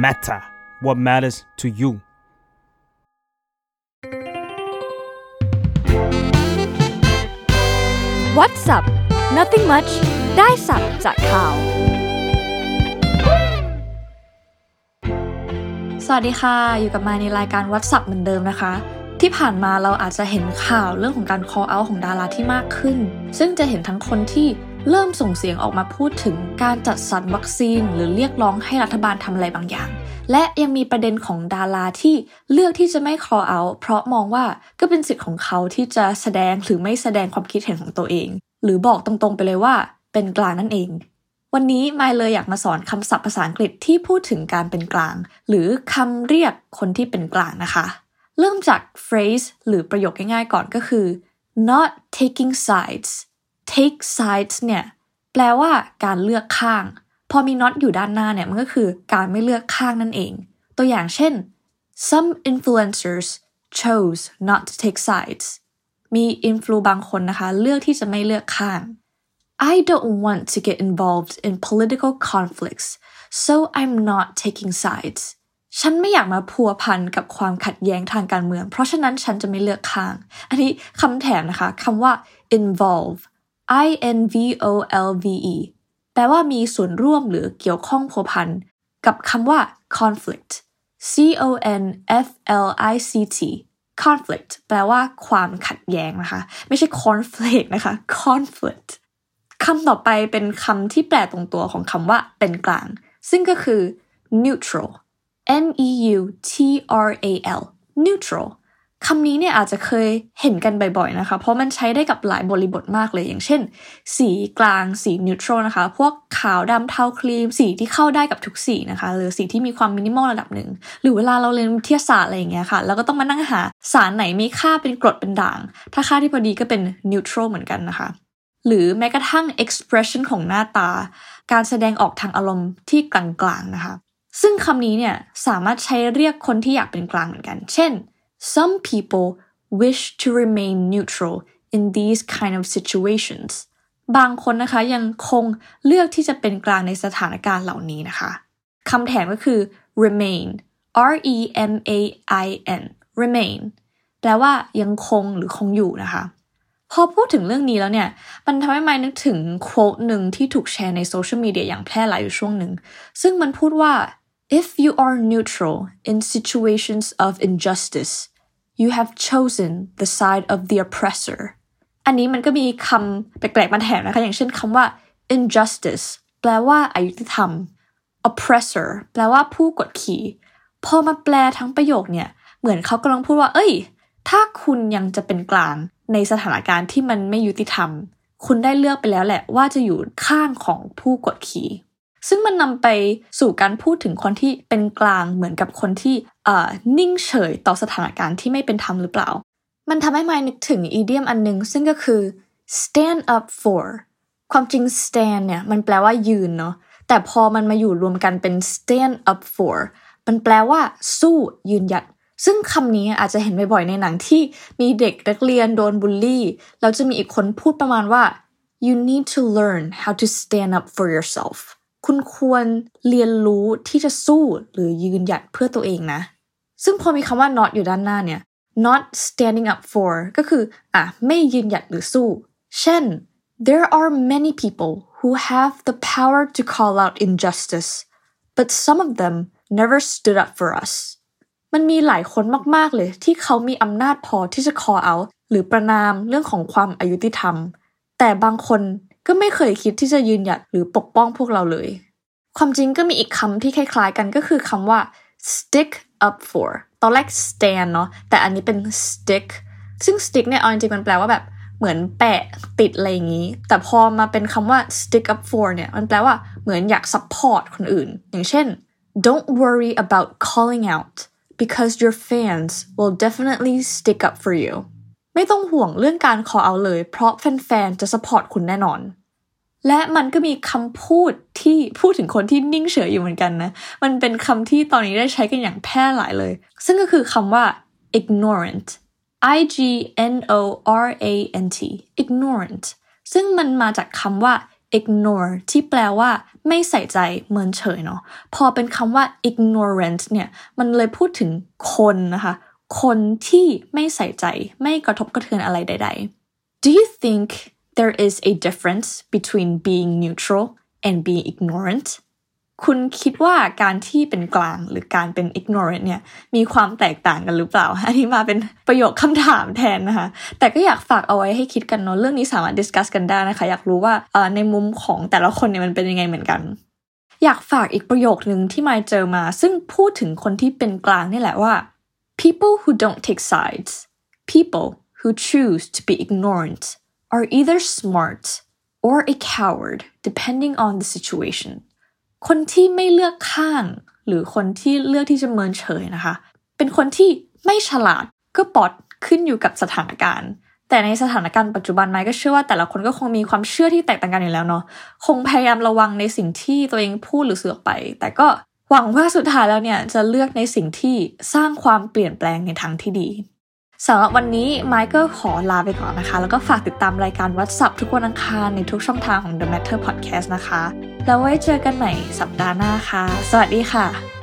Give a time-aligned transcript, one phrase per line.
[0.00, 0.40] matter
[0.80, 1.90] what matters to you
[8.38, 8.84] What's up
[9.38, 9.90] Nothing much
[10.38, 11.54] ได้สับจากข่าว
[16.06, 18.72] สวัสดีค่ะ อยู่กับมาในรายการวัดสับเหมือนเดิมนะคะ
[19.20, 22.96] ที่ผ่านมาเราอาจจะเห็นข่าวเรื่องของการ call out ของดาราที่มากขึ้น
[23.38, 24.48] ซึ่งจะเห็นทั้งคนที่
[24.88, 29.88] เริ่มส่งเสียงออกมาพูดถึงการจัดสรรวัคซีน หรือเรียกร้องให้รัฐบาลทำอะไรบางอย่าง
[30.30, 32.14] และยังมีประเด็นของดาราที่
[32.52, 34.44] เลือกที่จะไม่ call out เพราะมองว่า
[34.80, 38.28] ก็เป็นสิทธิ์ของเขาที่จะแสดงหรือไม่แสดงความคิดเห็นของตัวเอง
[38.64, 39.74] หรือบอกตรงๆไปเลยว่า
[40.12, 40.90] เป็นกลางนั่นเอง
[41.54, 45.16] วันนี้ไมเลยอยากมาสอนคำศัพท์ภาษาอังกฤษที่พูดถึงการเป็นกลาง
[45.48, 47.86] หรือคำเรียกคนที่เป็นกลางนะคะ
[48.38, 51.06] เริ่มจาก phrase หรือประโยคง่ายๆก่อนก็คือ
[51.70, 53.10] not taking sides
[53.74, 54.84] take sides เนี่ย
[55.32, 55.70] แปลว่า
[56.04, 56.84] การเลือกข้าง
[57.30, 60.32] พอมี not อยู่ด้านหน้าเนี่ยมันก็คือการไม่เลือกข้างนั่นเอง
[60.76, 61.32] ตัวอย่างเช่น
[62.10, 63.28] some influencers
[63.80, 65.46] chose not to take sides
[66.14, 68.80] มีอินฟลูบางคนนะคะ เลือกที่จะไม่เลือกข้าง
[69.72, 72.88] I don't want to get involved in political conflicts
[73.44, 75.22] so I'm not taking sides
[75.80, 80.14] ฉันไม่อยากมาพัวพันกับความขัดแย้งทางการเมือง เพราะฉะนั้นฉันจะไม่เลือกข้าง
[80.50, 82.12] อันนี้คำแถมนะคะคำว่า
[82.58, 83.20] involve
[83.86, 84.36] I N V
[84.70, 84.72] O
[85.08, 85.56] L V E
[86.12, 88.48] แปลว่ามีส่วนร่วมหรือเกี่ยวข้องพัวพัน
[89.06, 89.60] กับคำว่า
[89.98, 90.52] conflict
[91.10, 91.12] C
[91.46, 91.84] O N
[92.26, 92.28] F
[92.64, 93.38] L I C T
[94.02, 98.90] conflict แปลว่าความขัดแย้งนะคะ ไม่ใช่ conflict นะคะ conflict
[99.64, 102.86] คำต่อไปเป็นคำที่แปลตรงตัวของคำว่าเป็นกลาง
[103.30, 103.82] ซึ่งก็คือ
[104.44, 104.90] neutral
[105.64, 106.52] N E U T
[107.08, 107.62] R A L
[108.04, 108.48] neutral
[109.06, 110.08] คำนี้เนี่ยอาจจะเคย
[110.40, 113.60] เห็นกันบ่อยๆนะคะ เพราะมันใช้ได้กับหลายบริบทมากเลย อย่างเช่น
[114.16, 120.68] สีกลาง สี neutral นะคะ พวกขาวดำเทาครีม สีที่เข้าได้กับทุกสีนะคะ หรือสีที่มีความมินิมอลระดับหนึ่ง
[121.02, 123.60] หรือเวลาเราเรียนวิทยาศาสตร์อะไรอย่างเงี้ยค่ะ เราก็ต้องมานั่งหา
[123.92, 125.58] สารไหนมีค่าเป็นกรดเป็นด่าง
[125.94, 126.80] ถ้าค่าที่พอดีก็เป็น
[127.12, 128.08] neutral เหมือนกันนะคะ
[128.66, 130.90] หรือแม้กระทั่ง expression ของหน้าตา
[131.52, 133.94] การแสดงออกทางอารมณ์ที่กลางๆนะคะ
[134.40, 135.14] ซึ่งคำนี้เนี่ย
[135.46, 137.92] สามารถใช้เรียกคนที่อยากเป็นกลางเหมือนกัน เช่น
[138.54, 139.28] some people
[139.82, 141.36] wish to remain neutral
[141.76, 143.52] in these kind of situations
[144.16, 145.44] บางคนนะคะยังคง
[145.86, 148.30] เลือกที่จะเป็นกลางในสถานการณ์เหล่านี้นะคะ
[148.90, 149.60] คำแถมก็คือ
[150.04, 150.46] remain
[151.12, 151.36] R E
[151.72, 152.00] M A
[152.44, 152.46] I
[152.80, 152.82] N
[153.22, 153.60] remain
[154.20, 154.52] แปลว่า
[154.82, 156.22] ยังคงหรือคงอยู่นะคะ
[156.92, 158.08] พอพูดถึงเรื่องนี้แล้วเนี่ย
[158.46, 162.72] มันทำให้ไมนึกถึงโค้ดหนึ่งที่ถูกแชร์ในโซเชียลมีเดียอย่างแพร่หลายอยู่ช่วงหนึ่ง
[163.22, 163.92] ซึ่งมันพูดว่า
[164.60, 165.78] if you are neutral
[166.10, 168.14] in situations of injustice
[168.82, 171.40] you have chosen the side of the oppressor
[172.06, 174.84] อันนี้มันก็มีคำแปลกๆมาแถมนะคะ อย่างเช่นคำว่า
[175.36, 176.06] injustice
[176.40, 177.50] แปลว่าอายุติธรรม
[178.28, 180.22] oppressor แปลว่าผู้กดขี่
[180.84, 182.28] พอมาแปลทั้งประโยคเนี่ย
[182.60, 183.72] เหมือนเขากำลังพูดว่า เอ้ย
[184.28, 185.76] ถ้าคุณยังจะเป็นกลาง
[186.12, 187.90] ในสถานการณ์ที่มันไม่ยุติธรรม
[188.46, 191.68] คุณได้เลือกไปแล้วแหละว่าจะอยู่ข้างของผู้กดขี่
[192.28, 192.86] ซึ่งมันนำไป
[193.40, 196.16] สู่การพูดถึงคนที่เป็นกลางเหมือนกับคนที่
[196.98, 199.30] นิ่งเฉยต่อสถานการณ์ที่ไม่เป็นธรรมหรือเปล่า
[199.90, 202.20] มันทำให้มายนึกถึงอีเดียมอันนึง ซึ่งก็คือ
[202.80, 203.84] stand up for
[204.52, 206.74] ความจริง stand เนี่ยมันแปลว่ายืนเนาะ
[207.08, 209.76] แต่พอมันมาอยู่รวมกันเป็น stand up for
[210.26, 210.80] มันแปลว่า
[211.20, 211.36] สู้
[211.70, 212.04] ยืนหยัด
[212.44, 214.42] ซึ่งคำนี้อาจจะเห็นบ่อยๆในหนังที่
[214.80, 216.44] มีเด็กนักเรียนโดนบูลลี่
[216.80, 218.22] แล้วจะมีอีกคนพูดประมาณว่า
[218.86, 221.58] you need to learn how to stand up for yourself
[222.06, 222.64] คุณควร
[223.08, 226.20] เรียนรู้ที่จะสู้หรือยืนหยัดเพื่อตัวเองนะ
[226.84, 228.40] ซึ่งพอมีคำว่า not อยู่ด้านหน้าเนี่ย
[228.86, 230.62] not standing up for ก็คือ
[230.94, 232.28] อะไม่ยืนหยัดหรือสู้
[232.80, 233.02] เช่น
[233.68, 237.90] there are many people who have the power to call out injustice
[238.56, 239.34] but some of them
[239.78, 240.92] never stood up for us
[241.72, 242.44] มันมีหลายคน
[242.76, 247.56] มาก ๆ เลยที่เขามีอำนาจพอที่จะ call out หรือประนามเรื่องของความอายุติธรรม
[248.18, 248.80] แต่บางคน
[249.26, 251.88] ก็ไม่เคยคิดที่จะยืนหยัดหรือปกป้องพวกเราเลย
[252.58, 255.00] ความจริงก็มีอีกคำที่คล้ายๆกันก็คือคำว่า
[255.52, 255.92] stick
[256.26, 256.70] up for
[257.02, 259.46] ตอนแรก stand เนาะแต่อันนี้เป็น stick
[260.04, 261.44] ซึ่ง stick เนี่ยเอาจริงๆมันแปลว่าแบบ
[261.78, 262.42] เหมือนแปะ
[262.80, 268.66] ติดอะไรอย่างนี้ แต่พอมาเป็นคำว่า stick up for เนี่ยมันแปลว่าเหมือนอยาก support คนอื่น อย่างเช่น
[269.26, 271.16] don't worry about calling out
[271.60, 274.72] because your fans will definitely stick up for you
[275.34, 279.00] ไม่ต้องห่วงเรื่องการ call out เลย เพราะแฟนๆ จะ support คุณแน่นอน
[279.86, 283.70] และมันก็มีคำพูดที่พูดถึงคนที่นิ่งเฉยอยู่เหมือนกันนะ
[284.02, 286.52] มันเป็นคำที่ตอนนี้ได้ใช้กันอย่างแพร่หลายเลย
[286.84, 287.64] ซึ่งก็คือคำว่า
[288.18, 288.88] ignorant
[289.56, 289.76] I G
[290.32, 290.60] N O
[291.04, 291.26] R A
[291.64, 291.78] N T
[292.22, 292.84] ignorant
[293.32, 294.54] ซึ่งมันมาจากคำว่า
[294.98, 296.30] ignore ที่แปลว่า
[296.68, 297.18] ไม่ใส่ใจ
[297.50, 298.20] เมินเฉยเนาะ
[298.54, 300.48] พอเป็นคำว่า ignorant เนี่ย
[300.78, 301.50] มันเลยพูดถึง
[301.94, 302.54] คนนะคะ
[303.00, 304.44] คนที่ไม่ใส่ใจ
[304.82, 306.08] ไม่กระทบกระเทือนอะไรใด
[306.46, 307.46] ๆ Do you think
[307.98, 310.66] there is a difference between being neutral
[311.06, 312.08] and being ignorant
[312.84, 316.20] คุณคิดว่าการที่เป็นกลางหรือการเป็น ignorant เนี่ย
[316.54, 318.58] มีความแตกต่างกันหรือเปล่า อันนี้มาเป็น
[318.88, 320.26] ประโยคคำถามแทนนะคะ
[320.58, 324.14] แต่ก็อยากฝากเอาไว้ให้คิดกันเนาะเรื่องนี้สามารถ discuss กันได้นะคะ อยากรู้ว่า
[324.54, 326.60] ในมุมของแต่ละคนเนี่ยมันเป็นยังไงเหมือนกัน
[327.44, 331.74] อยากฝากอีกประโยคนึงที่มาเจอมา ซึ่งพูดถึงคนที่เป็นกลางนี่แหละว่า
[332.44, 333.90] people who don't take sides
[334.54, 334.88] people
[335.20, 336.82] who choose to be ignorant
[337.34, 338.44] are either smart
[339.08, 341.72] or a coward depending on the situation
[342.46, 343.84] คนที่ไม่เลือกข้าง
[344.26, 346.34] หรือคนที่เลือกที่จะเมินเฉยนะคะ
[346.76, 347.30] เป็นคนที่
[347.64, 348.24] ไม่ฉลาด
[348.56, 348.92] ก็ปอด
[349.26, 350.50] ขึ้นอยู่กับสถานการณ์
[350.88, 354.82] แต่ในสถานการณ์ปัจจุบันไม้ก็เชื่อว่าแต่ละคนก็คงมีความเชื่อที่แตกต่างกันอยู่แล้วเนาะ
[355.26, 357.90] คงพยายามระวังในสิ่งที่ตัวเองพูดหรือเสือกไป
[358.20, 358.46] แต่ก็
[358.90, 361.16] หวังว่าสุดท้ายแล้วเนี่ยจะเลือกในสิ่งที่
[361.54, 363.28] สร้างความเปลี่ยนแปลงในทางที่ดี
[364.06, 370.82] สำหรับวันนี้ไมค์ก็ขอลาไปก่อนนะคะ แล้วก็ฝากติดตามรายการวั s ั p ทุกวันอังคารในทุกช่องทางของ The Matter Podcast นะคะ
[371.26, 374.39] แล้วไว้เจอกันใหม่สัปดาห์หน้าค่ะ สวัสดีค่ะ